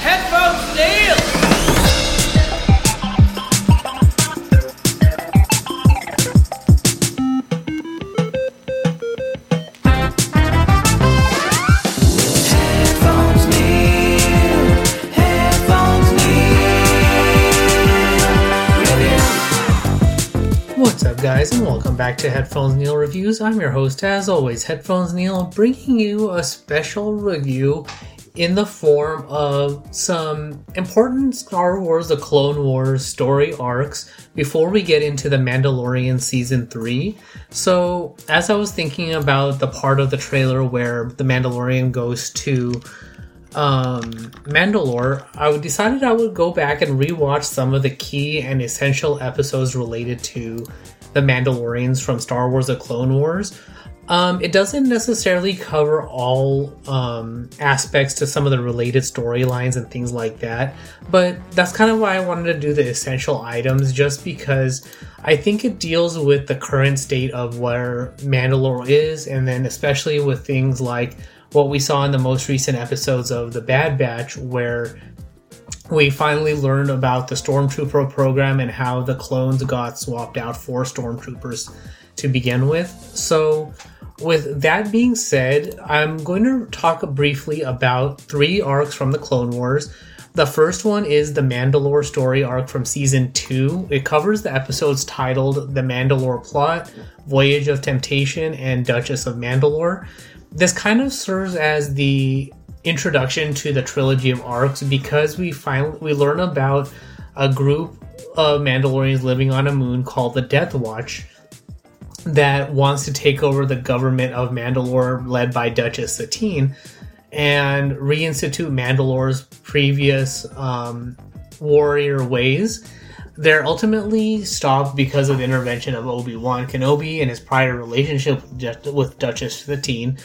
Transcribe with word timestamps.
It's 0.00 0.06
Headphones 0.06 0.76
Neil! 0.76 1.16
Headphones 12.46 13.46
Neil. 13.48 14.62
Headphones 15.12 16.10
Neil. 20.68 20.84
What's 20.84 21.04
up, 21.04 21.16
guys, 21.20 21.50
and 21.52 21.66
welcome 21.66 21.96
back 21.96 22.16
to 22.18 22.30
Headphones 22.30 22.76
Neil 22.76 22.96
Reviews. 22.96 23.40
I'm 23.40 23.60
your 23.60 23.70
host, 23.70 24.04
as 24.04 24.28
always, 24.28 24.62
Headphones 24.62 25.12
Neil, 25.12 25.46
bringing 25.46 25.98
you 25.98 26.30
a 26.30 26.44
special 26.44 27.14
review 27.14 27.84
in 28.34 28.54
the 28.54 28.66
form 28.66 29.24
of 29.28 29.86
some 29.94 30.64
important 30.74 31.34
Star 31.34 31.80
Wars 31.80 32.08
The 32.08 32.16
Clone 32.16 32.62
Wars 32.62 33.04
story 33.04 33.54
arcs 33.54 34.10
before 34.34 34.70
we 34.70 34.82
get 34.82 35.02
into 35.02 35.28
The 35.28 35.36
Mandalorian 35.36 36.20
Season 36.20 36.66
3. 36.66 37.16
So, 37.50 38.16
as 38.28 38.50
I 38.50 38.54
was 38.54 38.72
thinking 38.72 39.14
about 39.14 39.58
the 39.58 39.68
part 39.68 40.00
of 40.00 40.10
the 40.10 40.16
trailer 40.16 40.62
where 40.64 41.04
The 41.04 41.24
Mandalorian 41.24 41.92
goes 41.92 42.30
to 42.30 42.80
um, 43.54 44.02
Mandalore, 44.44 45.26
I 45.36 45.56
decided 45.58 46.02
I 46.02 46.12
would 46.12 46.34
go 46.34 46.52
back 46.52 46.82
and 46.82 47.00
rewatch 47.00 47.44
some 47.44 47.74
of 47.74 47.82
the 47.82 47.90
key 47.90 48.42
and 48.42 48.60
essential 48.60 49.20
episodes 49.20 49.74
related 49.74 50.22
to 50.24 50.66
the 51.14 51.20
Mandalorians 51.20 52.04
from 52.04 52.20
Star 52.20 52.50
Wars: 52.50 52.66
The 52.66 52.76
Clone 52.76 53.14
Wars. 53.14 53.58
Um, 54.08 54.40
it 54.40 54.52
doesn't 54.52 54.88
necessarily 54.88 55.54
cover 55.54 56.02
all 56.06 56.74
um, 56.88 57.50
aspects 57.60 58.14
to 58.14 58.26
some 58.26 58.46
of 58.46 58.50
the 58.50 58.60
related 58.60 59.02
storylines 59.02 59.76
and 59.76 59.90
things 59.90 60.12
like 60.12 60.38
that, 60.38 60.74
but 61.10 61.38
that's 61.52 61.72
kind 61.72 61.90
of 61.90 61.98
why 61.98 62.16
I 62.16 62.20
wanted 62.20 62.54
to 62.54 62.58
do 62.58 62.72
the 62.72 62.88
essential 62.88 63.42
items, 63.42 63.92
just 63.92 64.24
because 64.24 64.88
I 65.22 65.36
think 65.36 65.64
it 65.64 65.78
deals 65.78 66.18
with 66.18 66.46
the 66.46 66.54
current 66.54 66.98
state 66.98 67.32
of 67.32 67.58
where 67.58 68.14
Mandalore 68.18 68.88
is, 68.88 69.26
and 69.26 69.46
then 69.46 69.66
especially 69.66 70.20
with 70.20 70.46
things 70.46 70.80
like 70.80 71.16
what 71.52 71.68
we 71.68 71.78
saw 71.78 72.04
in 72.04 72.12
the 72.12 72.18
most 72.18 72.48
recent 72.48 72.78
episodes 72.78 73.30
of 73.30 73.52
The 73.52 73.60
Bad 73.60 73.98
Batch, 73.98 74.36
where 74.38 74.98
we 75.90 76.10
finally 76.10 76.54
learned 76.54 76.90
about 76.90 77.28
the 77.28 77.34
Stormtrooper 77.34 78.10
program 78.10 78.60
and 78.60 78.70
how 78.70 79.02
the 79.02 79.14
clones 79.14 79.62
got 79.64 79.98
swapped 79.98 80.36
out 80.36 80.56
for 80.56 80.84
Stormtroopers 80.84 81.74
to 82.16 82.28
begin 82.28 82.68
with. 82.68 82.90
So, 83.14 83.72
with 84.20 84.62
that 84.62 84.90
being 84.90 85.14
said, 85.14 85.78
I'm 85.78 86.22
going 86.24 86.44
to 86.44 86.66
talk 86.66 87.08
briefly 87.10 87.62
about 87.62 88.20
three 88.20 88.60
arcs 88.60 88.94
from 88.94 89.12
the 89.12 89.18
Clone 89.18 89.50
Wars. 89.50 89.94
The 90.34 90.46
first 90.46 90.84
one 90.84 91.04
is 91.04 91.32
the 91.32 91.40
Mandalore 91.40 92.04
story 92.04 92.44
arc 92.44 92.68
from 92.68 92.84
season 92.84 93.32
2. 93.32 93.88
It 93.90 94.04
covers 94.04 94.42
the 94.42 94.52
episodes 94.52 95.04
titled 95.04 95.74
The 95.74 95.80
Mandalore 95.80 96.44
Plot, 96.44 96.92
Voyage 97.26 97.68
of 97.68 97.80
Temptation, 97.80 98.54
and 98.54 98.84
Duchess 98.84 99.26
of 99.26 99.36
Mandalore. 99.36 100.06
This 100.52 100.72
kind 100.72 101.00
of 101.00 101.12
serves 101.12 101.56
as 101.56 101.94
the 101.94 102.52
introduction 102.84 103.54
to 103.54 103.72
the 103.72 103.82
trilogy 103.82 104.30
of 104.30 104.40
arcs 104.42 104.82
because 104.82 105.38
we 105.38 105.52
finally 105.52 105.98
we 106.00 106.12
learn 106.12 106.40
about 106.40 106.92
a 107.36 107.52
group 107.52 108.04
of 108.36 108.60
Mandalorians 108.60 109.22
living 109.22 109.52
on 109.52 109.66
a 109.66 109.72
moon 109.72 110.04
called 110.04 110.34
the 110.34 110.42
Death 110.42 110.74
Watch 110.74 111.26
that 112.24 112.72
wants 112.72 113.04
to 113.04 113.12
take 113.12 113.42
over 113.42 113.64
the 113.64 113.76
government 113.76 114.34
of 114.34 114.50
Mandalore 114.50 115.26
led 115.26 115.52
by 115.52 115.68
Duchess 115.68 116.16
Satine 116.16 116.74
and 117.32 117.92
reinstitute 117.92 118.70
Mandalore's 118.70 119.42
previous 119.42 120.46
um, 120.56 121.16
warrior 121.60 122.24
ways. 122.24 122.90
They're 123.36 123.64
ultimately 123.64 124.44
stopped 124.44 124.96
because 124.96 125.28
of 125.28 125.38
the 125.38 125.44
intervention 125.44 125.94
of 125.94 126.06
Obi 126.06 126.36
Wan 126.36 126.66
Kenobi 126.66 127.20
and 127.20 127.30
his 127.30 127.38
prior 127.38 127.76
relationship 127.76 128.42
with 128.52 128.86
with 128.86 129.18
Duchess 129.18 129.64
Satine. 129.64 130.18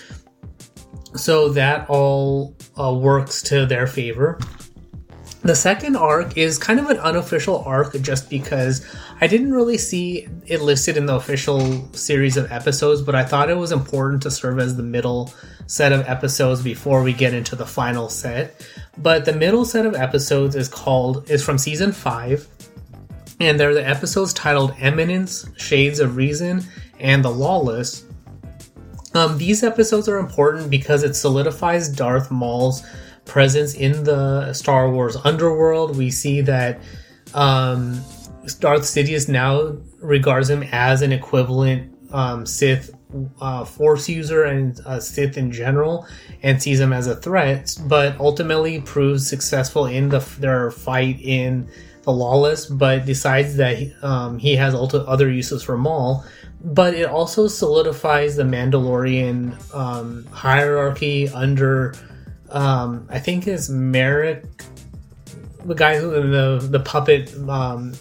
So 1.16 1.50
that 1.50 1.90
all 1.90 2.56
uh, 2.79 2.94
works 2.94 3.41
to 3.44 3.66
their 3.66 3.88
favor. 3.88 4.40
The 5.44 5.56
second 5.56 5.97
arc 5.97 6.38
is 6.38 6.57
kind 6.57 6.79
of 6.79 6.90
an 6.90 6.97
unofficial 6.97 7.63
arc 7.66 8.00
just 8.01 8.29
because 8.29 8.85
I 9.19 9.28
didn't 9.28 9.53
really 9.53 9.78
see 9.78 10.28
it 10.46 10.62
listed 10.62 10.96
in 10.96 11.06
the 11.06 11.16
official 11.16 11.94
series 11.94 12.38
of 12.38 12.50
episodes, 12.50 13.02
but 13.02 13.13
I 13.13 13.25
thought 13.25 13.50
it 13.50 13.57
was 13.57 13.73
important 13.73 14.23
to 14.23 14.31
serve 14.31 14.59
as 14.59 14.78
the 14.78 14.84
middle 14.84 15.34
set 15.68 15.91
of 15.91 16.07
episodes 16.07 16.62
before 16.62 17.03
we 17.03 17.12
get 17.12 17.34
into 17.34 17.57
the 17.57 17.66
final 17.66 18.07
set. 18.07 18.66
But 18.97 19.25
the 19.25 19.34
middle 19.34 19.66
set 19.66 19.85
of 19.85 19.96
episodes 19.96 20.56
is 20.56 20.69
called 20.69 21.29
is 21.29 21.44
from 21.44 21.57
season 21.57 21.91
5 21.91 22.47
and 23.40 23.59
they're 23.59 23.73
the 23.73 23.88
episodes 23.88 24.31
titled 24.34 24.73
Eminence, 24.79 25.46
Shades 25.57 26.00
of 26.00 26.16
Reason, 26.16 26.63
and 27.00 27.23
The 27.23 27.29
Lawless. 27.29 28.06
Um, 29.13 29.38
these 29.38 29.63
episodes 29.63 30.09
are 30.09 30.18
important 30.18 30.69
because 30.69 31.03
it 31.03 31.16
solidifies 31.16 31.90
Darth 31.90 32.31
Maul's 32.31 32.84
presence 33.25 33.74
in 33.75 34.03
the 34.03 34.53
Star 34.53 34.90
Wars 34.90 35.16
underworld. 35.24 35.97
We 35.97 36.09
see 36.09 36.41
that 36.41 36.81
um, 37.34 38.02
Darth 38.59 38.84
Sidious 38.84 39.29
now 39.29 39.78
regards 40.00 40.50
him 40.50 40.63
as 40.72 41.02
an 41.02 41.12
equivalent 41.12 41.94
um, 42.12 42.46
Sith 42.46 42.96
uh, 43.40 43.63
Force 43.63 44.09
user 44.09 44.44
and 44.44 44.79
Sith 45.02 45.38
in 45.38 45.52
general, 45.52 46.07
and 46.41 46.62
sees 46.62 46.79
him 46.79 46.91
as 46.91 47.07
a 47.07 47.16
threat. 47.16 47.75
But 47.85 48.19
ultimately 48.19 48.81
proves 48.81 49.28
successful 49.28 49.85
in 49.85 50.09
the, 50.09 50.19
their 50.40 50.72
fight 50.72 51.19
in 51.22 51.69
the 52.03 52.12
Lawless, 52.12 52.66
but 52.66 53.06
decides 53.06 53.56
that 53.58 53.78
he, 53.78 53.94
um, 54.02 54.38
he 54.38 54.56
has 54.56 54.75
other 54.75 55.30
uses 55.31 55.64
for 55.64 55.78
Maul 55.78 56.24
but 56.64 56.94
it 56.94 57.05
also 57.05 57.47
solidifies 57.47 58.38
the 58.38 58.44
Mandalorian 58.44 59.76
um, 59.76 60.26
hierarchy 60.28 61.28
under, 61.29 61.94
um, 62.50 63.05
I 63.09 63.20
think 63.20 63.47
it's 63.47 63.70
Merrick, 63.70 64.46
the 65.66 65.76
guy 65.76 65.97
who 65.97 66.11
the 66.11 66.66
the 66.70 66.79
puppet 66.79 67.34
um, 67.50 67.94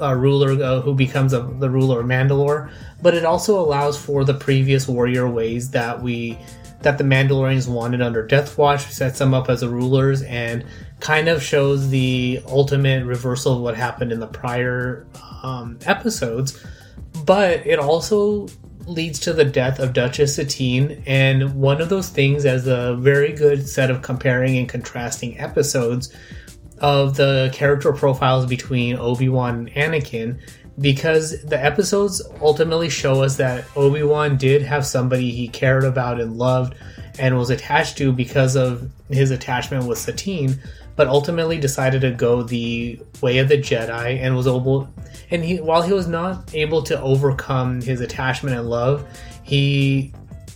uh, 0.00 0.14
ruler 0.14 0.62
uh, 0.62 0.80
who 0.80 0.94
becomes 0.94 1.32
a, 1.32 1.40
the 1.40 1.68
ruler 1.68 2.00
of 2.00 2.06
Mandalore. 2.06 2.70
But 3.02 3.14
it 3.14 3.26
also 3.26 3.60
allows 3.60 4.02
for 4.02 4.24
the 4.24 4.34
previous 4.34 4.88
warrior 4.88 5.28
ways 5.28 5.70
that 5.70 6.02
we 6.02 6.38
that 6.84 6.98
the 6.98 7.04
Mandalorians 7.04 7.68
wanted 7.68 8.00
under 8.00 8.26
Death 8.26 8.56
Watch, 8.56 8.86
sets 8.86 9.18
them 9.18 9.34
up 9.34 9.50
as 9.50 9.60
the 9.60 9.68
rulers, 9.68 10.22
and 10.22 10.64
kind 11.00 11.28
of 11.28 11.42
shows 11.42 11.90
the 11.90 12.40
ultimate 12.46 13.04
reversal 13.04 13.56
of 13.56 13.60
what 13.60 13.76
happened 13.76 14.12
in 14.12 14.20
the 14.20 14.26
prior 14.26 15.06
um, 15.42 15.78
episodes 15.84 16.64
but 17.24 17.66
it 17.66 17.78
also 17.78 18.48
leads 18.86 19.18
to 19.20 19.32
the 19.32 19.44
death 19.44 19.78
of 19.78 19.92
Duchess 19.92 20.36
Satine, 20.36 21.02
and 21.06 21.54
one 21.54 21.80
of 21.80 21.88
those 21.88 22.08
things 22.08 22.44
as 22.44 22.66
a 22.66 22.96
very 22.96 23.32
good 23.32 23.66
set 23.66 23.90
of 23.90 24.02
comparing 24.02 24.58
and 24.58 24.68
contrasting 24.68 25.38
episodes 25.38 26.14
of 26.78 27.16
the 27.16 27.50
character 27.54 27.92
profiles 27.92 28.46
between 28.46 28.96
Obi 28.96 29.28
Wan 29.28 29.68
and 29.74 29.94
Anakin. 29.94 30.38
Because 30.80 31.42
the 31.42 31.62
episodes 31.62 32.20
ultimately 32.40 32.88
show 32.88 33.22
us 33.22 33.36
that 33.36 33.64
Obi-Wan 33.76 34.36
did 34.36 34.62
have 34.62 34.84
somebody 34.84 35.30
he 35.30 35.48
cared 35.48 35.84
about 35.84 36.20
and 36.20 36.36
loved 36.36 36.74
and 37.18 37.38
was 37.38 37.50
attached 37.50 37.96
to 37.98 38.12
because 38.12 38.56
of 38.56 38.90
his 39.08 39.30
attachment 39.30 39.86
with 39.86 39.98
Satine, 39.98 40.58
but 40.96 41.06
ultimately 41.06 41.58
decided 41.58 42.00
to 42.00 42.10
go 42.10 42.42
the 42.42 43.00
way 43.20 43.38
of 43.38 43.48
the 43.48 43.58
Jedi 43.58 44.20
and 44.20 44.34
was 44.34 44.46
able 44.46 44.88
and 45.30 45.44
he 45.44 45.60
while 45.60 45.82
he 45.82 45.92
was 45.92 46.06
not 46.06 46.54
able 46.54 46.82
to 46.82 47.00
overcome 47.00 47.80
his 47.80 48.00
attachment 48.00 48.56
and 48.56 48.68
love, 48.68 49.06
he 49.42 50.12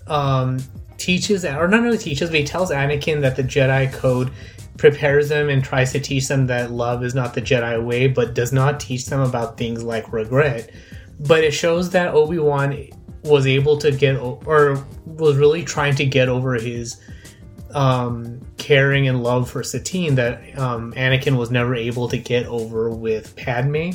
um 0.07 0.59
teaches 0.97 1.45
or 1.45 1.69
not 1.69 1.83
really 1.83 1.99
teaches, 1.99 2.29
but 2.31 2.41
he 2.41 2.45
tells 2.45 2.71
Anakin 2.71 3.21
that 3.21 3.37
the 3.37 3.43
Jedi 3.43 3.93
code 3.93 4.33
prepares 4.79 5.29
them 5.29 5.51
and 5.51 5.63
tries 5.63 5.93
to 5.93 6.01
teach 6.01 6.29
them 6.29 6.47
that 6.47 6.71
love 6.71 7.05
is 7.05 7.15
not 7.15 7.35
the 7.35 7.43
Jedi 7.43 7.85
way, 7.85 8.07
but 8.07 8.33
does 8.35 8.53
not 8.53 8.81
teach 8.81 9.07
them 9.07 9.21
about 9.21 9.59
things 9.59 9.83
like 9.83 10.13
regret. 10.13 10.71
But 11.21 11.45
it 11.45 11.51
shows 11.51 11.91
that 11.91 12.15
Obi 12.15 12.39
Wan 12.39 12.89
was 13.25 13.47
able 13.47 13.77
to 13.79 13.91
get, 13.91 14.17
or 14.17 14.87
was 15.05 15.37
really 15.37 15.65
trying 15.65 15.97
to 15.97 16.07
get 16.07 16.29
over 16.29 16.55
his 16.55 17.01
um, 17.75 18.41
caring 18.57 19.09
and 19.09 19.23
love 19.23 19.51
for 19.51 19.63
Satine 19.63 20.15
that 20.15 20.59
um, 20.59 20.93
Anakin 20.93 21.37
was 21.37 21.51
never 21.51 21.75
able 21.75 22.09
to 22.09 22.17
get 22.17 22.47
over 22.47 22.89
with 22.91 23.37
Padme. 23.37 23.91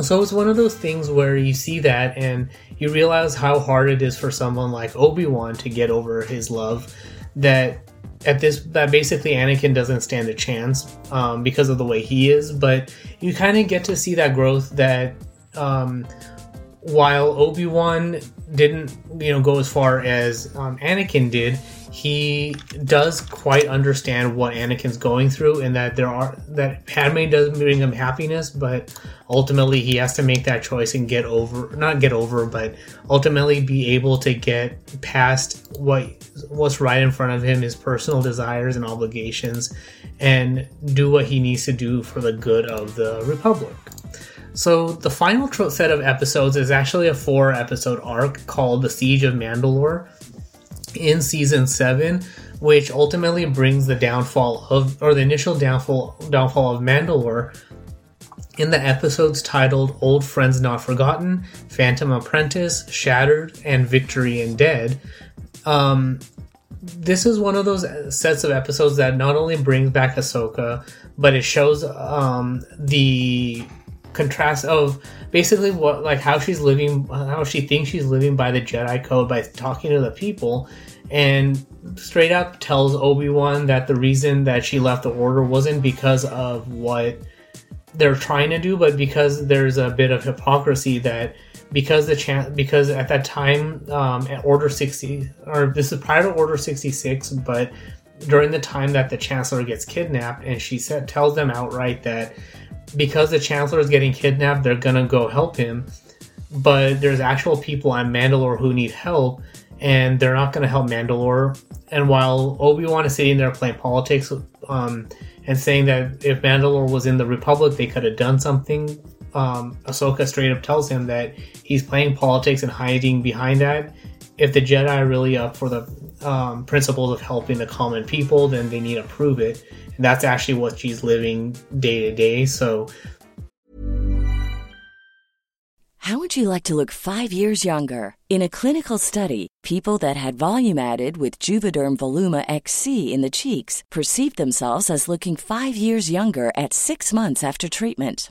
So 0.00 0.22
it's 0.22 0.32
one 0.32 0.48
of 0.48 0.56
those 0.56 0.74
things 0.74 1.10
where 1.10 1.36
you 1.36 1.52
see 1.52 1.78
that 1.80 2.16
and 2.16 2.48
you 2.78 2.92
realize 2.92 3.34
how 3.34 3.58
hard 3.58 3.90
it 3.90 4.02
is 4.02 4.18
for 4.18 4.30
someone 4.30 4.72
like 4.72 4.94
Obi 4.96 5.26
Wan 5.26 5.54
to 5.56 5.68
get 5.68 5.90
over 5.90 6.22
his 6.22 6.50
love. 6.50 6.94
That 7.36 7.90
at 8.26 8.40
this 8.40 8.60
that 8.60 8.90
basically 8.90 9.32
Anakin 9.32 9.74
doesn't 9.74 10.00
stand 10.00 10.28
a 10.28 10.34
chance 10.34 10.96
um, 11.10 11.42
because 11.42 11.68
of 11.68 11.78
the 11.78 11.84
way 11.84 12.00
he 12.00 12.30
is. 12.30 12.52
But 12.52 12.94
you 13.20 13.34
kind 13.34 13.58
of 13.58 13.68
get 13.68 13.84
to 13.84 13.96
see 13.96 14.14
that 14.14 14.34
growth 14.34 14.70
that 14.70 15.14
um, 15.54 16.06
while 16.84 17.28
Obi 17.28 17.66
Wan 17.66 18.20
didn't 18.54 18.96
you 19.18 19.32
know 19.32 19.40
go 19.40 19.58
as 19.58 19.70
far 19.70 20.00
as 20.00 20.54
um, 20.56 20.78
Anakin 20.78 21.30
did, 21.30 21.58
he 21.90 22.54
does 22.84 23.20
quite 23.20 23.66
understand 23.66 24.36
what 24.36 24.54
Anakin's 24.54 24.96
going 24.96 25.30
through, 25.30 25.62
and 25.62 25.74
that 25.76 25.96
there 25.96 26.08
are 26.08 26.36
that 26.48 26.86
Padme 26.86 27.30
does 27.30 27.58
bring 27.58 27.78
him 27.78 27.92
happiness, 27.92 28.50
but 28.50 28.94
ultimately 29.30 29.80
he 29.80 29.96
has 29.96 30.14
to 30.14 30.22
make 30.22 30.44
that 30.44 30.62
choice 30.62 30.94
and 30.94 31.08
get 31.08 31.24
over, 31.24 31.74
not 31.76 32.00
get 32.00 32.12
over, 32.12 32.44
but 32.46 32.74
ultimately 33.08 33.60
be 33.60 33.92
able 33.94 34.18
to 34.18 34.34
get 34.34 34.78
past 35.00 35.68
what 35.78 36.04
what's 36.48 36.80
right 36.80 37.02
in 37.02 37.10
front 37.10 37.32
of 37.32 37.42
him, 37.42 37.62
his 37.62 37.74
personal 37.74 38.20
desires 38.20 38.76
and 38.76 38.84
obligations, 38.84 39.72
and 40.20 40.68
do 40.92 41.10
what 41.10 41.24
he 41.24 41.40
needs 41.40 41.64
to 41.64 41.72
do 41.72 42.02
for 42.02 42.20
the 42.20 42.32
good 42.32 42.66
of 42.66 42.94
the 42.94 43.22
Republic. 43.24 43.74
So 44.54 44.92
the 44.92 45.10
final 45.10 45.50
set 45.70 45.90
of 45.90 46.00
episodes 46.00 46.56
is 46.56 46.70
actually 46.70 47.08
a 47.08 47.14
four 47.14 47.52
episode 47.52 48.00
arc 48.02 48.46
called 48.46 48.82
The 48.82 48.90
Siege 48.90 49.24
of 49.24 49.34
Mandalore 49.34 50.08
in 50.94 51.20
season 51.20 51.66
seven, 51.66 52.22
which 52.60 52.90
ultimately 52.92 53.46
brings 53.46 53.86
the 53.86 53.96
downfall 53.96 54.66
of, 54.70 55.02
or 55.02 55.12
the 55.12 55.20
initial 55.20 55.56
downfall 55.58 56.16
downfall 56.30 56.76
of 56.76 56.82
Mandalore. 56.82 57.56
In 58.56 58.70
the 58.70 58.80
episodes 58.80 59.42
titled 59.42 59.96
"Old 60.00 60.24
Friends 60.24 60.60
Not 60.60 60.80
Forgotten," 60.80 61.42
"Phantom 61.68 62.12
Apprentice," 62.12 62.88
"Shattered," 62.88 63.58
and 63.64 63.88
"Victory 63.88 64.40
and 64.42 64.56
Dead," 64.56 65.00
um, 65.66 66.20
this 66.80 67.26
is 67.26 67.40
one 67.40 67.56
of 67.56 67.64
those 67.64 67.84
sets 68.16 68.44
of 68.44 68.52
episodes 68.52 68.96
that 68.98 69.16
not 69.16 69.34
only 69.34 69.56
brings 69.56 69.90
back 69.90 70.14
Ahsoka, 70.14 70.86
but 71.18 71.34
it 71.34 71.42
shows 71.42 71.82
um, 71.82 72.64
the 72.78 73.64
contrast 74.14 74.64
of 74.64 75.04
basically 75.30 75.70
what 75.70 76.02
like 76.02 76.20
how 76.20 76.38
she's 76.38 76.60
living 76.60 77.06
how 77.08 77.44
she 77.44 77.60
thinks 77.60 77.90
she's 77.90 78.06
living 78.06 78.36
by 78.36 78.50
the 78.50 78.60
jedi 78.60 79.02
code 79.02 79.28
by 79.28 79.42
talking 79.42 79.90
to 79.90 80.00
the 80.00 80.10
people 80.10 80.68
and 81.10 81.66
straight 81.96 82.32
up 82.32 82.58
tells 82.60 82.94
obi-wan 82.94 83.66
that 83.66 83.86
the 83.86 83.94
reason 83.94 84.44
that 84.44 84.64
she 84.64 84.80
left 84.80 85.02
the 85.02 85.10
order 85.10 85.42
wasn't 85.42 85.82
because 85.82 86.24
of 86.26 86.72
what 86.72 87.18
they're 87.94 88.14
trying 88.14 88.50
to 88.50 88.58
do 88.58 88.76
but 88.76 88.96
because 88.96 89.46
there's 89.46 89.76
a 89.76 89.90
bit 89.90 90.10
of 90.10 90.24
hypocrisy 90.24 90.98
that 90.98 91.36
because 91.72 92.06
the 92.06 92.16
chan- 92.16 92.54
because 92.54 92.88
at 92.88 93.08
that 93.08 93.24
time 93.24 93.84
um, 93.90 94.26
at 94.28 94.44
order 94.44 94.68
60 94.68 95.28
or 95.46 95.66
this 95.66 95.92
is 95.92 96.00
prior 96.00 96.22
to 96.22 96.30
order 96.30 96.56
66 96.56 97.30
but 97.30 97.72
during 98.28 98.50
the 98.50 98.60
time 98.60 98.92
that 98.92 99.10
the 99.10 99.16
chancellor 99.16 99.62
gets 99.64 99.84
kidnapped 99.84 100.44
and 100.44 100.62
she 100.62 100.78
said 100.78 101.08
tells 101.08 101.34
them 101.34 101.50
outright 101.50 102.02
that 102.02 102.34
because 102.96 103.30
the 103.30 103.38
Chancellor 103.38 103.80
is 103.80 103.88
getting 103.88 104.12
kidnapped, 104.12 104.62
they're 104.62 104.74
gonna 104.74 105.06
go 105.06 105.28
help 105.28 105.56
him. 105.56 105.86
But 106.50 107.00
there's 107.00 107.20
actual 107.20 107.56
people 107.56 107.90
on 107.90 108.12
Mandalore 108.12 108.58
who 108.58 108.72
need 108.72 108.92
help, 108.92 109.42
and 109.80 110.20
they're 110.20 110.34
not 110.34 110.52
gonna 110.52 110.68
help 110.68 110.88
Mandalore. 110.88 111.60
And 111.90 112.08
while 112.08 112.56
Obi 112.60 112.86
Wan 112.86 113.04
is 113.06 113.14
sitting 113.14 113.36
there 113.36 113.50
playing 113.50 113.76
politics 113.76 114.32
um, 114.68 115.08
and 115.46 115.58
saying 115.58 115.86
that 115.86 116.24
if 116.24 116.42
Mandalore 116.42 116.90
was 116.90 117.06
in 117.06 117.18
the 117.18 117.26
Republic, 117.26 117.76
they 117.76 117.86
could 117.86 118.04
have 118.04 118.16
done 118.16 118.38
something, 118.38 118.98
um, 119.34 119.76
Ahsoka 119.84 120.26
straight 120.26 120.52
up 120.52 120.62
tells 120.62 120.88
him 120.88 121.06
that 121.06 121.34
he's 121.64 121.82
playing 121.82 122.16
politics 122.16 122.62
and 122.62 122.70
hiding 122.70 123.20
behind 123.20 123.60
that. 123.60 123.94
If 124.36 124.52
the 124.52 124.60
Jedi 124.60 124.88
are 124.88 125.06
really 125.06 125.36
up 125.36 125.56
for 125.56 125.68
the 125.68 125.88
um, 126.22 126.64
principles 126.64 127.12
of 127.12 127.20
helping 127.20 127.58
the 127.58 127.66
common 127.66 128.04
people, 128.04 128.48
then 128.48 128.68
they 128.68 128.80
need 128.80 128.96
to 128.96 129.04
prove 129.04 129.38
it. 129.38 129.64
And 129.96 130.04
that's 130.04 130.24
actually 130.24 130.54
what 130.54 130.78
she's 130.78 131.04
living 131.04 131.56
day 131.78 132.10
to 132.10 132.14
day. 132.14 132.46
So, 132.46 132.88
how 135.98 136.18
would 136.18 136.36
you 136.36 136.50
like 136.50 136.64
to 136.64 136.74
look 136.74 136.90
five 136.90 137.32
years 137.32 137.64
younger? 137.64 138.16
In 138.28 138.42
a 138.42 138.48
clinical 138.48 138.98
study, 138.98 139.46
people 139.62 139.96
that 139.98 140.16
had 140.16 140.34
volume 140.34 140.78
added 140.78 141.16
with 141.16 141.38
Juvederm 141.38 141.96
Voluma 141.96 142.44
XC 142.46 143.14
in 143.14 143.22
the 143.22 143.30
cheeks 143.30 143.82
perceived 143.90 144.36
themselves 144.36 144.90
as 144.90 145.08
looking 145.08 145.34
five 145.34 145.76
years 145.76 146.10
younger 146.10 146.52
at 146.56 146.74
six 146.74 147.12
months 147.12 147.42
after 147.42 147.70
treatment. 147.70 148.30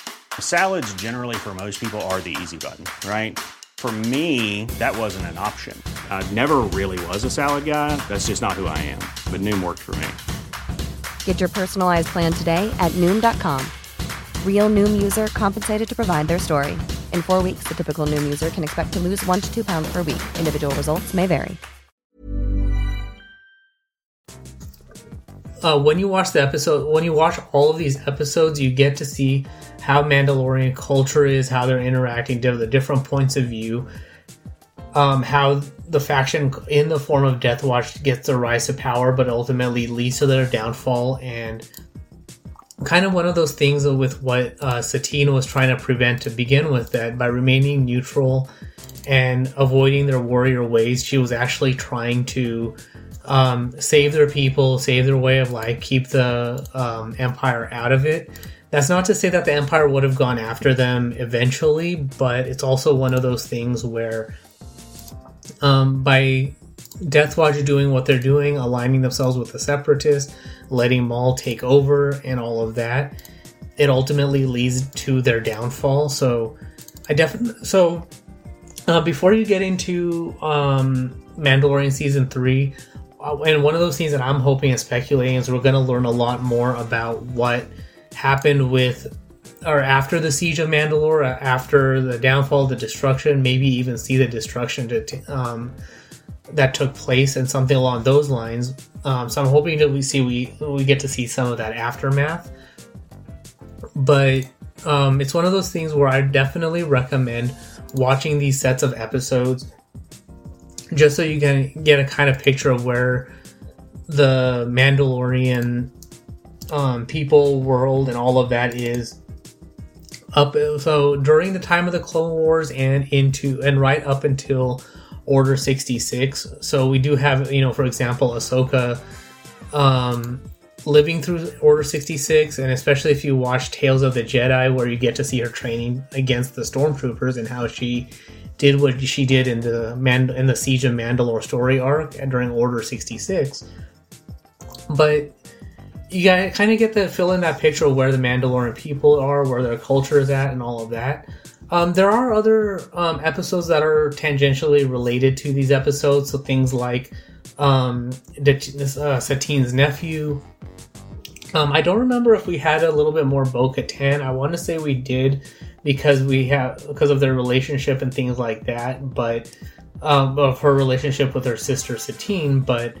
Salads, 0.39 0.93
generally, 0.93 1.35
for 1.35 1.55
most 1.55 1.79
people, 1.79 1.99
are 2.01 2.21
the 2.21 2.37
easy 2.41 2.57
button, 2.57 2.85
right? 3.09 3.39
For 3.77 3.91
me, 3.91 4.65
that 4.77 4.95
wasn't 4.95 5.25
an 5.25 5.39
option. 5.39 5.75
I 6.11 6.21
never 6.33 6.57
really 6.59 7.03
was 7.07 7.23
a 7.23 7.31
salad 7.31 7.65
guy. 7.65 7.95
That's 8.07 8.27
just 8.27 8.43
not 8.43 8.53
who 8.53 8.67
I 8.67 8.77
am. 8.77 8.99
But 9.31 9.41
Noom 9.41 9.63
worked 9.63 9.79
for 9.79 9.95
me. 9.95 10.07
Get 11.25 11.39
your 11.39 11.49
personalized 11.49 12.09
plan 12.09 12.31
today 12.31 12.71
at 12.79 12.91
Noom.com. 12.91 13.65
Real 14.45 14.69
Noom 14.69 15.01
user 15.01 15.25
compensated 15.33 15.89
to 15.89 15.95
provide 15.95 16.27
their 16.27 16.37
story. 16.37 16.73
In 17.11 17.23
four 17.23 17.41
weeks, 17.41 17.63
the 17.67 17.73
typical 17.73 18.05
Noom 18.05 18.21
user 18.23 18.51
can 18.51 18.63
expect 18.63 18.93
to 18.93 18.99
lose 18.99 19.25
one 19.25 19.41
to 19.41 19.51
two 19.51 19.63
pounds 19.63 19.91
per 19.91 20.03
week. 20.03 20.21
Individual 20.37 20.75
results 20.75 21.15
may 21.15 21.25
vary. 21.25 21.57
uh, 25.63 25.79
when 25.79 25.99
you 25.99 26.07
watch 26.07 26.31
the 26.31 26.41
episode, 26.41 26.91
when 26.91 27.03
you 27.03 27.13
watch 27.13 27.39
all 27.51 27.69
of 27.69 27.77
these 27.77 28.05
episodes, 28.07 28.59
you 28.59 28.71
get 28.71 28.95
to 28.97 29.05
see 29.05 29.45
how 29.81 30.03
Mandalorian 30.03 30.75
culture 30.75 31.25
is, 31.25 31.49
how 31.49 31.65
they're 31.65 31.81
interacting, 31.81 32.39
the 32.39 32.67
different 32.67 33.03
points 33.03 33.35
of 33.35 33.45
view, 33.45 33.87
um, 34.93 35.23
how 35.23 35.61
the 35.89 35.99
faction 35.99 36.53
in 36.69 36.89
the 36.89 36.99
form 36.99 37.25
of 37.25 37.39
Death 37.39 37.63
Watch 37.63 38.01
gets 38.03 38.27
their 38.27 38.37
rise 38.37 38.67
to 38.67 38.73
power, 38.73 39.11
but 39.11 39.27
ultimately 39.29 39.87
leads 39.87 40.19
to 40.19 40.25
their 40.25 40.45
downfall, 40.45 41.17
and 41.21 41.67
kind 42.83 43.05
of 43.05 43.13
one 43.13 43.27
of 43.27 43.35
those 43.35 43.53
things 43.53 43.85
with 43.85 44.21
what 44.23 44.61
uh, 44.61 44.81
Satine 44.81 45.33
was 45.33 45.45
trying 45.45 45.75
to 45.75 45.81
prevent 45.81 46.21
to 46.23 46.29
begin 46.29 46.71
with. 46.71 46.91
That 46.91 47.17
by 47.17 47.27
remaining 47.27 47.85
neutral 47.85 48.49
and 49.07 49.53
avoiding 49.57 50.05
their 50.05 50.19
warrior 50.19 50.63
ways, 50.63 51.03
she 51.03 51.17
was 51.17 51.31
actually 51.31 51.73
trying 51.73 52.25
to 52.25 52.75
um, 53.25 53.71
save 53.79 54.13
their 54.13 54.29
people, 54.29 54.79
save 54.79 55.05
their 55.05 55.17
way 55.17 55.39
of 55.39 55.51
life, 55.51 55.81
keep 55.81 56.07
the 56.07 56.67
um, 56.73 57.15
empire 57.17 57.69
out 57.71 57.91
of 57.91 58.05
it. 58.05 58.29
That's 58.71 58.89
not 58.89 59.05
to 59.05 59.15
say 59.15 59.29
that 59.29 59.45
the 59.45 59.53
empire 59.53 59.87
would 59.87 60.03
have 60.03 60.15
gone 60.15 60.39
after 60.39 60.73
them 60.73 61.13
eventually, 61.17 61.95
but 61.95 62.47
it's 62.47 62.63
also 62.63 62.95
one 62.95 63.13
of 63.13 63.21
those 63.21 63.45
things 63.45 63.85
where 63.85 64.33
um, 65.61 66.03
by 66.03 66.53
Death 67.09 67.37
Watch 67.37 67.63
doing 67.65 67.91
what 67.91 68.05
they're 68.05 68.19
doing, 68.19 68.57
aligning 68.57 69.01
themselves 69.01 69.37
with 69.37 69.51
the 69.51 69.59
separatists, 69.59 70.33
letting 70.69 71.03
Maul 71.03 71.35
take 71.35 71.63
over, 71.63 72.21
and 72.23 72.39
all 72.39 72.61
of 72.61 72.75
that, 72.75 73.29
it 73.77 73.89
ultimately 73.89 74.45
leads 74.45 74.87
to 74.91 75.21
their 75.21 75.39
downfall. 75.39 76.09
So, 76.09 76.57
I 77.09 77.13
definitely 77.13 77.65
so 77.65 78.07
uh, 78.87 79.01
before 79.01 79.33
you 79.33 79.45
get 79.45 79.61
into 79.61 80.35
um, 80.41 81.09
Mandalorian 81.37 81.91
season 81.91 82.27
three, 82.27 82.73
uh, 83.19 83.37
and 83.41 83.63
one 83.63 83.73
of 83.73 83.79
those 83.79 83.97
things 83.97 84.11
that 84.11 84.21
I'm 84.21 84.39
hoping 84.39 84.71
and 84.71 84.79
speculating 84.79 85.35
is 85.35 85.49
we're 85.51 85.59
going 85.59 85.73
to 85.73 85.79
learn 85.79 86.05
a 86.05 86.11
lot 86.11 86.41
more 86.41 86.75
about 86.75 87.21
what 87.23 87.65
happened 88.21 88.71
with 88.71 89.17
or 89.65 89.79
after 89.79 90.19
the 90.19 90.31
siege 90.31 90.59
of 90.59 90.69
Mandalore, 90.69 91.23
uh, 91.23 91.37
after 91.39 92.01
the 92.01 92.17
downfall, 92.17 92.67
the 92.67 92.75
destruction, 92.75 93.41
maybe 93.41 93.67
even 93.67 93.97
see 93.97 94.17
the 94.17 94.27
destruction 94.27 94.87
to, 94.87 95.23
um, 95.27 95.73
that 96.53 96.73
took 96.73 96.93
place 96.93 97.35
and 97.35 97.49
something 97.49 97.77
along 97.77 98.03
those 98.03 98.29
lines. 98.29 98.73
Um, 99.05 99.29
so 99.29 99.41
I'm 99.41 99.47
hoping 99.47 99.77
that 99.79 99.89
we 99.89 100.01
see 100.01 100.21
we 100.21 100.53
we 100.59 100.83
get 100.83 100.99
to 101.01 101.07
see 101.07 101.27
some 101.27 101.51
of 101.51 101.57
that 101.57 101.73
aftermath. 101.73 102.51
But 103.95 104.49
um, 104.85 105.21
it's 105.21 105.33
one 105.33 105.45
of 105.45 105.51
those 105.51 105.71
things 105.71 105.93
where 105.93 106.07
I 106.07 106.21
definitely 106.21 106.83
recommend 106.83 107.55
watching 107.93 108.39
these 108.39 108.59
sets 108.59 108.83
of 108.83 108.93
episodes 108.93 109.71
just 110.93 111.15
so 111.15 111.23
you 111.23 111.39
can 111.39 111.83
get 111.83 111.99
a 111.99 112.05
kind 112.05 112.29
of 112.29 112.39
picture 112.39 112.71
of 112.71 112.85
where 112.85 113.33
the 114.07 114.67
Mandalorian 114.69 115.89
um, 116.71 117.05
people, 117.05 117.61
world, 117.61 118.09
and 118.09 118.17
all 118.17 118.39
of 118.39 118.49
that 118.49 118.75
is 118.75 119.19
up. 120.33 120.55
So 120.79 121.15
during 121.17 121.53
the 121.53 121.59
time 121.59 121.87
of 121.87 121.93
the 121.93 121.99
Clone 121.99 122.31
Wars 122.31 122.71
and 122.71 123.07
into 123.09 123.61
and 123.61 123.79
right 123.79 124.03
up 124.05 124.23
until 124.23 124.81
Order 125.25 125.55
sixty 125.55 125.99
six. 125.99 126.47
So 126.61 126.89
we 126.89 126.99
do 126.99 127.15
have, 127.15 127.51
you 127.51 127.61
know, 127.61 127.71
for 127.71 127.85
example, 127.85 128.31
Ahsoka 128.31 128.99
um, 129.71 130.41
living 130.85 131.21
through 131.21 131.51
Order 131.61 131.83
sixty 131.83 132.17
six, 132.17 132.57
and 132.57 132.71
especially 132.71 133.11
if 133.11 133.23
you 133.23 133.35
watch 133.35 133.71
Tales 133.71 134.01
of 134.01 134.13
the 134.13 134.23
Jedi, 134.23 134.73
where 134.73 134.87
you 134.87 134.97
get 134.97 135.15
to 135.15 135.23
see 135.23 135.39
her 135.39 135.47
training 135.47 136.03
against 136.13 136.55
the 136.55 136.63
stormtroopers 136.63 137.37
and 137.37 137.47
how 137.47 137.67
she 137.67 138.09
did 138.57 138.79
what 138.79 138.99
she 139.01 139.25
did 139.25 139.47
in 139.47 139.59
the 139.59 139.95
Man- 139.95 140.29
in 140.31 140.47
the 140.47 140.55
Siege 140.55 140.85
of 140.85 140.93
Mandalore 140.93 141.43
story 141.43 141.79
arc 141.79 142.19
and 142.19 142.29
during 142.29 142.51
Order 142.51 142.81
66. 142.81 143.63
But 144.89 145.31
you 146.11 146.51
kind 146.53 146.71
of 146.71 146.77
get 146.77 146.93
to 146.93 147.07
fill 147.07 147.31
in 147.31 147.41
that 147.41 147.59
picture 147.59 147.85
of 147.85 147.95
where 147.95 148.11
the 148.11 148.17
Mandalorian 148.17 148.75
people 148.75 149.19
are, 149.19 149.47
where 149.47 149.63
their 149.63 149.77
culture 149.77 150.19
is 150.19 150.29
at, 150.29 150.51
and 150.51 150.61
all 150.61 150.83
of 150.83 150.89
that. 150.89 151.27
Um, 151.69 151.93
there 151.93 152.11
are 152.11 152.33
other 152.33 152.81
um, 152.93 153.21
episodes 153.23 153.67
that 153.67 153.81
are 153.81 154.09
tangentially 154.09 154.89
related 154.89 155.37
to 155.37 155.53
these 155.53 155.71
episodes, 155.71 156.31
so 156.31 156.37
things 156.37 156.73
like 156.73 157.13
um, 157.57 158.11
uh, 158.39 159.19
Satine's 159.19 159.73
nephew. 159.73 160.41
Um, 161.53 161.71
I 161.71 161.81
don't 161.81 161.99
remember 161.99 162.33
if 162.35 162.45
we 162.45 162.57
had 162.57 162.83
a 162.83 162.91
little 162.91 163.11
bit 163.11 163.25
more 163.25 163.45
Bo 163.45 163.71
Katan. 163.71 164.21
I 164.21 164.31
want 164.31 164.51
to 164.51 164.57
say 164.57 164.77
we 164.77 164.93
did, 164.93 165.43
because 165.83 166.21
we 166.23 166.47
have 166.47 166.85
because 166.87 167.09
of 167.09 167.19
their 167.19 167.33
relationship 167.33 168.01
and 168.01 168.13
things 168.13 168.37
like 168.37 168.65
that, 168.65 169.13
but 169.13 169.55
um, 170.01 170.37
of 170.37 170.59
her 170.59 170.73
relationship 170.73 171.33
with 171.33 171.45
her 171.45 171.57
sister 171.57 171.97
Satine. 171.97 172.59
But 172.59 172.95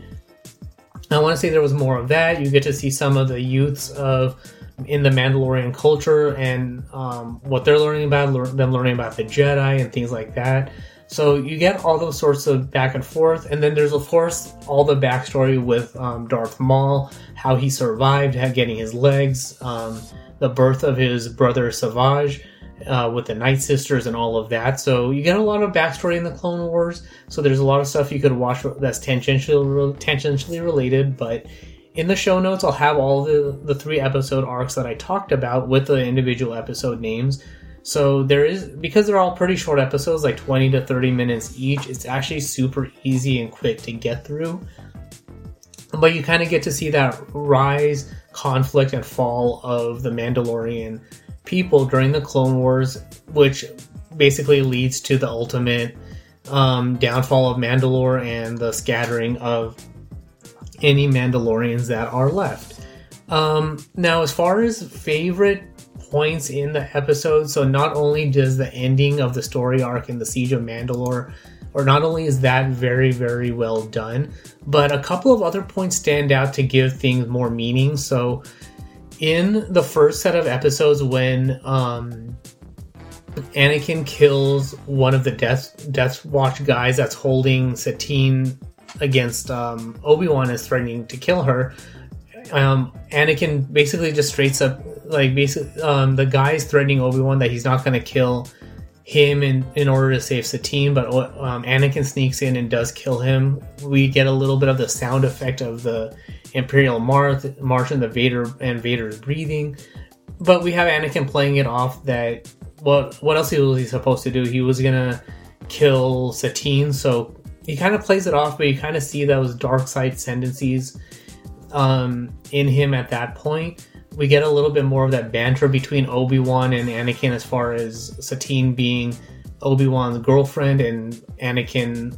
I 1.11 1.19
want 1.19 1.35
to 1.35 1.37
say 1.37 1.49
there 1.49 1.61
was 1.61 1.73
more 1.73 1.97
of 1.97 2.07
that. 2.09 2.41
You 2.41 2.49
get 2.49 2.63
to 2.63 2.73
see 2.73 2.89
some 2.89 3.17
of 3.17 3.27
the 3.27 3.41
youths 3.41 3.91
of 3.91 4.39
in 4.85 5.03
the 5.03 5.09
Mandalorian 5.09 5.73
culture 5.73 6.35
and 6.35 6.83
um, 6.93 7.39
what 7.43 7.65
they're 7.65 7.79
learning 7.79 8.05
about, 8.05 8.33
lear- 8.33 8.45
them 8.47 8.71
learning 8.71 8.93
about 8.93 9.15
the 9.15 9.23
Jedi 9.23 9.81
and 9.81 9.91
things 9.91 10.11
like 10.11 10.33
that. 10.35 10.71
So 11.07 11.35
you 11.35 11.57
get 11.57 11.83
all 11.83 11.97
those 11.97 12.17
sorts 12.17 12.47
of 12.47 12.71
back 12.71 12.95
and 12.95 13.05
forth, 13.05 13.45
and 13.51 13.61
then 13.61 13.75
there's 13.75 13.91
of 13.91 14.07
course 14.07 14.53
all 14.65 14.85
the 14.85 14.95
backstory 14.95 15.61
with 15.61 15.93
um, 15.97 16.27
Darth 16.29 16.57
Maul, 16.59 17.11
how 17.35 17.57
he 17.57 17.69
survived, 17.69 18.33
how 18.33 18.47
getting 18.47 18.77
his 18.77 18.93
legs, 18.93 19.61
um, 19.61 20.01
the 20.39 20.47
birth 20.47 20.83
of 20.83 20.95
his 20.95 21.27
brother 21.27 21.69
Savage, 21.71 22.45
uh, 22.87 23.09
with 23.09 23.25
the 23.25 23.35
Night 23.35 23.61
Sisters 23.61 24.07
and 24.07 24.15
all 24.15 24.37
of 24.37 24.49
that. 24.49 24.79
So 24.79 25.11
you 25.11 25.23
get 25.23 25.37
a 25.37 25.41
lot 25.41 25.63
of 25.63 25.71
backstory 25.71 26.17
in 26.17 26.23
the 26.23 26.31
Clone 26.31 26.67
Wars. 26.67 27.03
So 27.29 27.41
there's 27.41 27.59
a 27.59 27.65
lot 27.65 27.81
of 27.81 27.87
stuff 27.87 28.11
you 28.11 28.19
could 28.19 28.31
watch 28.31 28.63
that's 28.79 28.99
tangentially 28.99 29.97
tangentially 29.97 30.63
related. 30.63 31.17
But 31.17 31.45
in 31.95 32.07
the 32.07 32.15
show 32.15 32.39
notes, 32.39 32.63
I'll 32.63 32.71
have 32.71 32.97
all 32.97 33.23
the 33.23 33.59
the 33.63 33.75
three 33.75 33.99
episode 33.99 34.43
arcs 34.43 34.75
that 34.75 34.85
I 34.85 34.95
talked 34.95 35.31
about 35.31 35.67
with 35.67 35.87
the 35.87 36.03
individual 36.03 36.53
episode 36.53 36.99
names. 36.99 37.43
So 37.83 38.23
there 38.23 38.45
is 38.45 38.65
because 38.65 39.07
they're 39.07 39.17
all 39.17 39.35
pretty 39.35 39.55
short 39.55 39.79
episodes, 39.79 40.23
like 40.23 40.37
20 40.37 40.71
to 40.71 40.85
30 40.85 41.11
minutes 41.11 41.53
each. 41.57 41.87
It's 41.87 42.05
actually 42.05 42.41
super 42.41 42.91
easy 43.03 43.41
and 43.41 43.51
quick 43.51 43.81
to 43.83 43.91
get 43.91 44.23
through. 44.23 44.61
But 45.91 46.13
you 46.13 46.23
kind 46.23 46.41
of 46.41 46.49
get 46.49 46.63
to 46.63 46.71
see 46.71 46.89
that 46.91 47.19
rise, 47.33 48.13
conflict, 48.31 48.93
and 48.93 49.05
fall 49.05 49.59
of 49.63 50.03
the 50.03 50.09
Mandalorian 50.09 51.01
people 51.45 51.85
during 51.85 52.11
the 52.11 52.21
Clone 52.21 52.57
Wars, 52.57 53.01
which 53.33 53.65
basically 54.15 54.61
leads 54.61 54.99
to 55.01 55.17
the 55.17 55.27
ultimate 55.27 55.97
um, 56.49 56.95
downfall 56.97 57.51
of 57.51 57.57
Mandalore 57.57 58.25
and 58.25 58.57
the 58.57 58.71
scattering 58.71 59.37
of 59.37 59.75
any 60.81 61.07
Mandalorians 61.07 61.87
that 61.87 62.07
are 62.09 62.29
left. 62.29 62.85
Um, 63.29 63.83
now, 63.95 64.21
as 64.21 64.31
far 64.31 64.61
as 64.61 64.83
favorite 64.83 65.63
points 66.11 66.49
in 66.49 66.73
the 66.73 66.95
episode, 66.95 67.49
so 67.49 67.63
not 67.63 67.95
only 67.95 68.29
does 68.29 68.57
the 68.57 68.71
ending 68.73 69.21
of 69.21 69.33
the 69.33 69.41
story 69.41 69.81
arc 69.81 70.09
in 70.09 70.19
the 70.19 70.25
Siege 70.25 70.51
of 70.51 70.61
Mandalore, 70.61 71.33
or 71.73 71.85
not 71.85 72.03
only 72.03 72.25
is 72.25 72.41
that 72.41 72.69
very, 72.71 73.11
very 73.11 73.51
well 73.51 73.83
done, 73.83 74.33
but 74.67 74.91
a 74.91 74.99
couple 74.99 75.33
of 75.33 75.41
other 75.41 75.61
points 75.61 75.95
stand 75.95 76.31
out 76.33 76.53
to 76.55 76.63
give 76.63 76.97
things 76.99 77.27
more 77.27 77.49
meaning. 77.49 77.95
So, 77.95 78.43
in 79.21 79.71
the 79.71 79.83
first 79.83 80.21
set 80.21 80.35
of 80.35 80.47
episodes 80.47 81.01
when 81.01 81.61
um, 81.63 82.35
Anakin 83.55 84.05
kills 84.05 84.73
one 84.87 85.13
of 85.13 85.23
the 85.23 85.31
Death 85.31 85.89
Death 85.91 86.25
Watch 86.25 86.65
guys 86.65 86.97
that's 86.97 87.15
holding 87.15 87.75
Satine 87.75 88.57
against 88.99 89.49
um, 89.49 89.97
Obi 90.03 90.27
Wan 90.27 90.49
is 90.49 90.67
threatening 90.67 91.05
to 91.07 91.15
kill 91.15 91.43
her. 91.43 91.73
Um, 92.51 92.91
Anakin 93.11 93.71
basically 93.71 94.11
just 94.11 94.33
straight 94.33 94.59
up 94.61 94.81
like 95.05 95.35
basically 95.35 95.81
um, 95.83 96.15
the 96.15 96.25
guy 96.25 96.53
is 96.53 96.65
threatening 96.65 96.99
Obi 96.99 97.19
Wan 97.19 97.39
that 97.39 97.51
he's 97.51 97.63
not 97.63 97.85
going 97.85 97.93
to 97.93 98.05
kill 98.05 98.47
him 99.03 99.43
in 99.43 99.63
in 99.75 99.87
order 99.87 100.13
to 100.13 100.19
save 100.19 100.47
Satine, 100.47 100.95
but 100.95 101.07
um, 101.13 101.63
Anakin 101.63 102.03
sneaks 102.03 102.41
in 102.41 102.55
and 102.55 102.71
does 102.71 102.91
kill 102.91 103.19
him. 103.19 103.63
We 103.83 104.07
get 104.07 104.25
a 104.25 104.31
little 104.31 104.57
bit 104.57 104.67
of 104.67 104.79
the 104.79 104.89
sound 104.89 105.25
effect 105.25 105.61
of 105.61 105.83
the 105.83 106.15
Imperial 106.53 106.99
March 106.99 107.43
and 107.91 108.01
the 108.01 108.07
Vader 108.07 108.45
and 108.59 108.81
Vader's 108.81 109.19
breathing. 109.19 109.77
but 110.39 110.63
we 110.63 110.71
have 110.71 110.87
Anakin 110.89 111.29
playing 111.29 111.57
it 111.57 111.67
off 111.67 112.03
that 112.05 112.51
what 112.81 113.15
what 113.21 113.37
else 113.37 113.51
was 113.51 113.79
he 113.79 113.85
supposed 113.85 114.23
to 114.23 114.31
do? 114.31 114.43
He 114.43 114.61
was 114.61 114.81
gonna 114.81 115.21
kill 115.69 116.33
Satine, 116.33 116.91
so 116.91 117.35
he 117.65 117.77
kind 117.77 117.93
of 117.93 118.03
plays 118.03 118.27
it 118.27 118.33
off, 118.33 118.57
but 118.57 118.67
you 118.67 118.77
kind 118.77 118.95
of 118.95 119.03
see 119.03 119.23
those 119.23 119.55
dark 119.55 119.87
side 119.87 120.17
tendencies 120.17 120.97
um, 121.71 122.33
in 122.51 122.67
him 122.67 122.93
at 122.93 123.09
that 123.09 123.35
point. 123.35 123.87
We 124.15 124.27
get 124.27 124.43
a 124.43 124.49
little 124.49 124.71
bit 124.71 124.83
more 124.83 125.05
of 125.05 125.11
that 125.11 125.31
banter 125.31 125.67
between 125.67 126.07
Obi 126.09 126.39
Wan 126.39 126.73
and 126.73 126.89
Anakin 126.89 127.31
as 127.31 127.45
far 127.45 127.73
as 127.73 128.17
Satine 128.19 128.73
being 128.73 129.15
Obi 129.61 129.87
Wan's 129.87 130.17
girlfriend 130.17 130.81
and 130.81 131.13
Anakin 131.41 132.17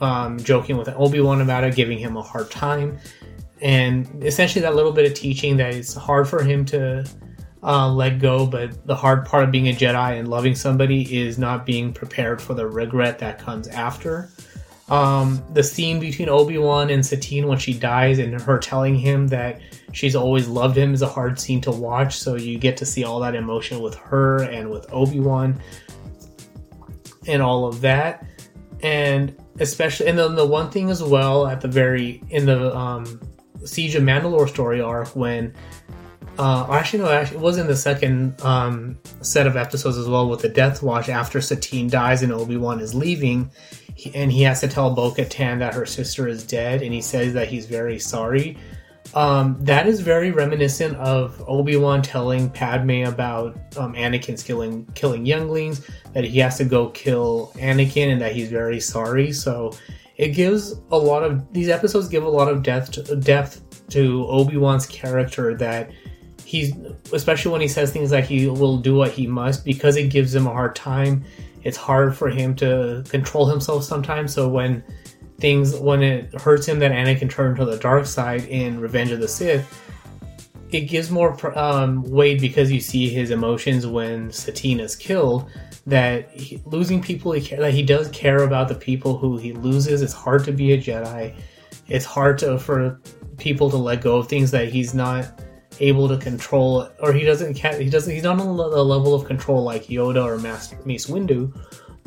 um, 0.00 0.38
joking 0.38 0.76
with 0.76 0.88
Obi 0.88 1.20
Wan 1.20 1.40
about 1.40 1.64
it, 1.64 1.76
giving 1.76 1.98
him 1.98 2.16
a 2.16 2.22
hard 2.22 2.50
time, 2.50 2.98
and 3.60 4.24
essentially 4.24 4.62
that 4.62 4.74
little 4.74 4.92
bit 4.92 5.06
of 5.06 5.14
teaching 5.14 5.56
that 5.56 5.74
it's 5.74 5.94
hard 5.94 6.28
for 6.28 6.42
him 6.42 6.64
to 6.66 7.04
uh, 7.62 7.92
let 7.92 8.18
go, 8.18 8.46
but 8.46 8.86
the 8.86 8.94
hard 8.94 9.24
part 9.24 9.44
of 9.44 9.50
being 9.50 9.68
a 9.68 9.72
Jedi 9.72 10.18
and 10.18 10.28
loving 10.28 10.54
somebody 10.54 11.16
is 11.16 11.38
not 11.38 11.66
being 11.66 11.92
prepared 11.92 12.40
for 12.40 12.54
the 12.54 12.66
regret 12.66 13.18
that 13.18 13.38
comes 13.38 13.68
after. 13.68 14.30
Um, 14.88 15.42
the 15.52 15.62
scene 15.62 16.00
between 16.00 16.28
Obi 16.28 16.56
Wan 16.56 16.88
and 16.88 17.04
Satine 17.04 17.46
when 17.46 17.58
she 17.58 17.74
dies 17.74 18.18
and 18.18 18.40
her 18.40 18.58
telling 18.58 18.94
him 18.94 19.28
that 19.28 19.60
she's 19.92 20.16
always 20.16 20.48
loved 20.48 20.78
him 20.78 20.94
is 20.94 21.02
a 21.02 21.08
hard 21.08 21.38
scene 21.38 21.60
to 21.62 21.70
watch. 21.70 22.18
So 22.18 22.36
you 22.36 22.58
get 22.58 22.76
to 22.78 22.86
see 22.86 23.04
all 23.04 23.20
that 23.20 23.34
emotion 23.34 23.80
with 23.80 23.94
her 23.96 24.44
and 24.44 24.70
with 24.70 24.90
Obi 24.92 25.20
Wan 25.20 25.60
and 27.26 27.42
all 27.42 27.66
of 27.66 27.82
that. 27.82 28.24
And 28.82 29.36
especially, 29.60 30.06
and 30.06 30.18
then 30.18 30.36
the 30.36 30.46
one 30.46 30.70
thing 30.70 30.88
as 30.88 31.02
well 31.02 31.46
at 31.46 31.60
the 31.60 31.68
very 31.68 32.22
in 32.30 32.46
the 32.46 32.74
um, 32.74 33.20
Siege 33.64 33.94
of 33.94 34.02
Mandalore 34.02 34.48
story 34.48 34.80
arc 34.80 35.14
when 35.16 35.54
uh, 36.38 36.68
actually, 36.70 37.00
no, 37.00 37.10
actually, 37.10 37.38
it 37.38 37.42
was 37.42 37.58
in 37.58 37.66
the 37.66 37.76
second 37.76 38.40
um, 38.42 38.96
set 39.22 39.46
of 39.46 39.56
episodes 39.56 39.98
as 39.98 40.08
well 40.08 40.28
with 40.28 40.40
the 40.40 40.48
Death 40.48 40.82
Watch 40.82 41.08
after 41.08 41.40
Satine 41.40 41.88
dies 41.88 42.22
and 42.22 42.32
Obi 42.32 42.56
Wan 42.56 42.78
is 42.78 42.94
leaving, 42.94 43.50
he, 43.96 44.14
and 44.14 44.30
he 44.30 44.42
has 44.42 44.60
to 44.60 44.68
tell 44.68 44.94
Bo 44.94 45.10
Katan 45.10 45.58
that 45.58 45.74
her 45.74 45.84
sister 45.84 46.28
is 46.28 46.44
dead, 46.44 46.82
and 46.82 46.94
he 46.94 47.02
says 47.02 47.34
that 47.34 47.48
he's 47.48 47.66
very 47.66 47.98
sorry. 47.98 48.56
Um, 49.14 49.56
that 49.60 49.88
is 49.88 50.00
very 50.00 50.30
reminiscent 50.30 50.96
of 50.98 51.42
Obi 51.48 51.76
Wan 51.76 52.02
telling 52.02 52.50
Padme 52.50 53.02
about 53.04 53.56
um, 53.76 53.94
Anakin's 53.94 54.44
killing 54.44 54.86
killing 54.94 55.26
younglings, 55.26 55.84
that 56.12 56.22
he 56.22 56.38
has 56.38 56.58
to 56.58 56.64
go 56.64 56.90
kill 56.90 57.50
Anakin, 57.56 58.12
and 58.12 58.20
that 58.20 58.32
he's 58.32 58.48
very 58.48 58.78
sorry. 58.78 59.32
So 59.32 59.72
it 60.18 60.30
gives 60.30 60.74
a 60.90 60.98
lot 60.98 61.22
of 61.22 61.50
these 61.52 61.68
episodes 61.68 62.08
give 62.08 62.24
a 62.24 62.28
lot 62.28 62.48
of 62.48 62.62
depth 62.62 62.92
to, 62.92 63.16
depth 63.16 63.86
to 63.88 64.26
Obi 64.26 64.56
Wan's 64.56 64.84
character 64.86 65.56
that 65.56 65.90
he's 66.44 66.74
especially 67.12 67.52
when 67.52 67.60
he 67.60 67.68
says 67.68 67.92
things 67.92 68.10
like 68.10 68.24
he 68.24 68.48
will 68.48 68.78
do 68.78 68.96
what 68.96 69.12
he 69.12 69.26
must 69.26 69.64
because 69.64 69.96
it 69.96 70.10
gives 70.10 70.34
him 70.34 70.46
a 70.46 70.50
hard 70.50 70.74
time. 70.74 71.24
It's 71.62 71.76
hard 71.76 72.16
for 72.16 72.28
him 72.28 72.54
to 72.56 73.04
control 73.08 73.46
himself 73.46 73.84
sometimes. 73.84 74.34
So 74.34 74.48
when 74.48 74.82
things 75.38 75.76
when 75.76 76.02
it 76.02 76.34
hurts 76.34 76.66
him 76.66 76.80
that 76.80 76.90
Anakin 76.90 77.30
turned 77.30 77.56
to 77.58 77.64
the 77.64 77.76
dark 77.76 78.04
side 78.04 78.44
in 78.46 78.80
Revenge 78.80 79.12
of 79.12 79.20
the 79.20 79.28
Sith, 79.28 79.80
it 80.70 80.82
gives 80.82 81.10
more 81.10 81.58
um, 81.58 82.02
weight 82.04 82.40
because 82.40 82.70
you 82.70 82.80
see 82.80 83.08
his 83.08 83.30
emotions 83.30 83.86
when 83.86 84.30
Satine 84.30 84.80
is 84.80 84.96
killed. 84.96 85.50
That 85.86 86.30
he, 86.30 86.60
losing 86.66 87.00
people 87.00 87.32
he 87.32 87.56
that 87.56 87.72
he 87.72 87.82
does 87.82 88.08
care 88.08 88.42
about 88.42 88.68
the 88.68 88.74
people 88.74 89.16
who 89.16 89.38
he 89.38 89.52
loses. 89.52 90.02
It's 90.02 90.12
hard 90.12 90.44
to 90.44 90.52
be 90.52 90.72
a 90.72 90.78
Jedi. 90.78 91.34
It's 91.86 92.04
hard 92.04 92.38
to 92.38 92.58
for 92.58 93.00
people 93.38 93.70
to 93.70 93.76
let 93.76 94.02
go 94.02 94.18
of 94.18 94.28
things 94.28 94.50
that 94.50 94.68
he's 94.68 94.92
not 94.92 95.40
able 95.80 96.08
to 96.08 96.18
control, 96.18 96.88
or 97.00 97.12
he 97.12 97.24
doesn't. 97.24 97.56
He 97.56 97.88
doesn't. 97.88 98.12
He's 98.12 98.22
not 98.22 98.40
on 98.40 98.56
the 98.56 98.84
level 98.84 99.14
of 99.14 99.24
control 99.26 99.62
like 99.62 99.86
Yoda 99.86 100.24
or 100.24 100.38
Master 100.38 100.76
Mace 100.84 101.06
Windu, 101.06 101.56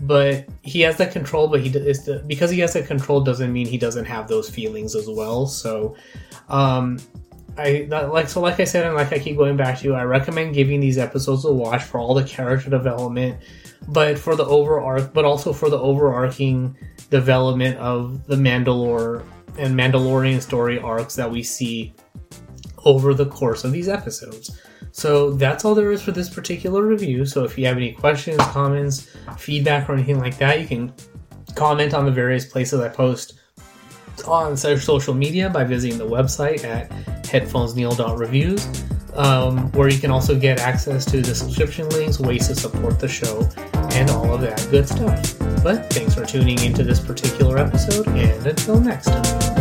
but 0.01 0.45
he 0.61 0.81
has 0.81 0.97
that 0.97 1.11
control. 1.11 1.47
But 1.47 1.61
he 1.61 1.69
is 1.69 2.07
because 2.27 2.51
he 2.51 2.59
has 2.59 2.73
that 2.73 2.85
control 2.85 3.21
doesn't 3.21 3.51
mean 3.51 3.65
he 3.65 3.77
doesn't 3.77 4.05
have 4.05 4.27
those 4.27 4.49
feelings 4.49 4.95
as 4.95 5.07
well. 5.09 5.47
So, 5.47 5.95
um, 6.49 6.99
I 7.61 7.87
like 7.89 8.27
so 8.27 8.41
like 8.41 8.59
I 8.59 8.63
said, 8.63 8.85
and 8.85 8.95
like 8.95 9.13
I 9.13 9.19
keep 9.19 9.37
going 9.37 9.55
back 9.55 9.79
to, 9.79 9.93
I 9.93 10.03
recommend 10.03 10.53
giving 10.53 10.79
these 10.79 10.97
episodes 10.97 11.45
a 11.45 11.51
watch 11.51 11.83
for 11.83 11.99
all 11.99 12.13
the 12.13 12.23
character 12.23 12.69
development, 12.69 13.41
but 13.89 14.17
for 14.17 14.35
the 14.35 14.45
overarch, 14.45 15.13
but 15.13 15.25
also 15.25 15.53
for 15.53 15.69
the 15.69 15.79
overarching 15.79 16.75
development 17.09 17.77
of 17.77 18.25
the 18.25 18.35
Mandalore 18.35 19.23
and 19.57 19.77
Mandalorian 19.77 20.41
story 20.41 20.79
arcs 20.79 21.15
that 21.15 21.29
we 21.29 21.43
see 21.43 21.93
over 22.85 23.13
the 23.13 23.27
course 23.27 23.63
of 23.63 23.71
these 23.71 23.87
episodes. 23.87 24.59
So 24.91 25.31
that's 25.31 25.63
all 25.63 25.75
there 25.75 25.91
is 25.91 26.01
for 26.01 26.11
this 26.11 26.29
particular 26.29 26.83
review. 26.83 27.25
So 27.25 27.43
if 27.43 27.57
you 27.57 27.65
have 27.67 27.77
any 27.77 27.93
questions, 27.93 28.39
comments, 28.39 29.15
feedback, 29.37 29.89
or 29.89 29.93
anything 29.93 30.19
like 30.19 30.37
that, 30.39 30.59
you 30.59 30.67
can 30.67 30.93
comment 31.55 31.93
on 31.93 32.05
the 32.05 32.11
various 32.11 32.45
places 32.45 32.79
I 32.79 32.89
post 32.89 33.39
on 34.27 34.57
social 34.57 35.13
media 35.13 35.49
by 35.49 35.63
visiting 35.63 35.97
the 35.97 36.07
website 36.07 36.63
at 36.63 36.91
headphonesneil.reviews, 37.31 38.67
um, 39.15 39.71
where 39.71 39.87
you 39.87 39.99
can 39.99 40.11
also 40.11 40.37
get 40.37 40.59
access 40.59 41.05
to 41.05 41.21
the 41.21 41.33
subscription 41.33 41.87
links, 41.89 42.19
ways 42.19 42.47
to 42.47 42.55
support 42.55 42.99
the 42.99 43.07
show, 43.07 43.49
and 43.93 44.09
all 44.09 44.33
of 44.33 44.41
that 44.41 44.67
good 44.69 44.87
stuff. 44.87 45.37
But 45.63 45.89
thanks 45.93 46.13
for 46.13 46.25
tuning 46.25 46.59
into 46.61 46.83
this 46.83 46.99
particular 46.99 47.57
episode, 47.57 48.07
and 48.09 48.45
until 48.45 48.79
next 48.79 49.05
time. 49.05 49.51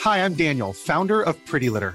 Hi, 0.00 0.22
I'm 0.22 0.34
Daniel, 0.34 0.74
founder 0.74 1.22
of 1.22 1.42
Pretty 1.46 1.70
Litter. 1.70 1.94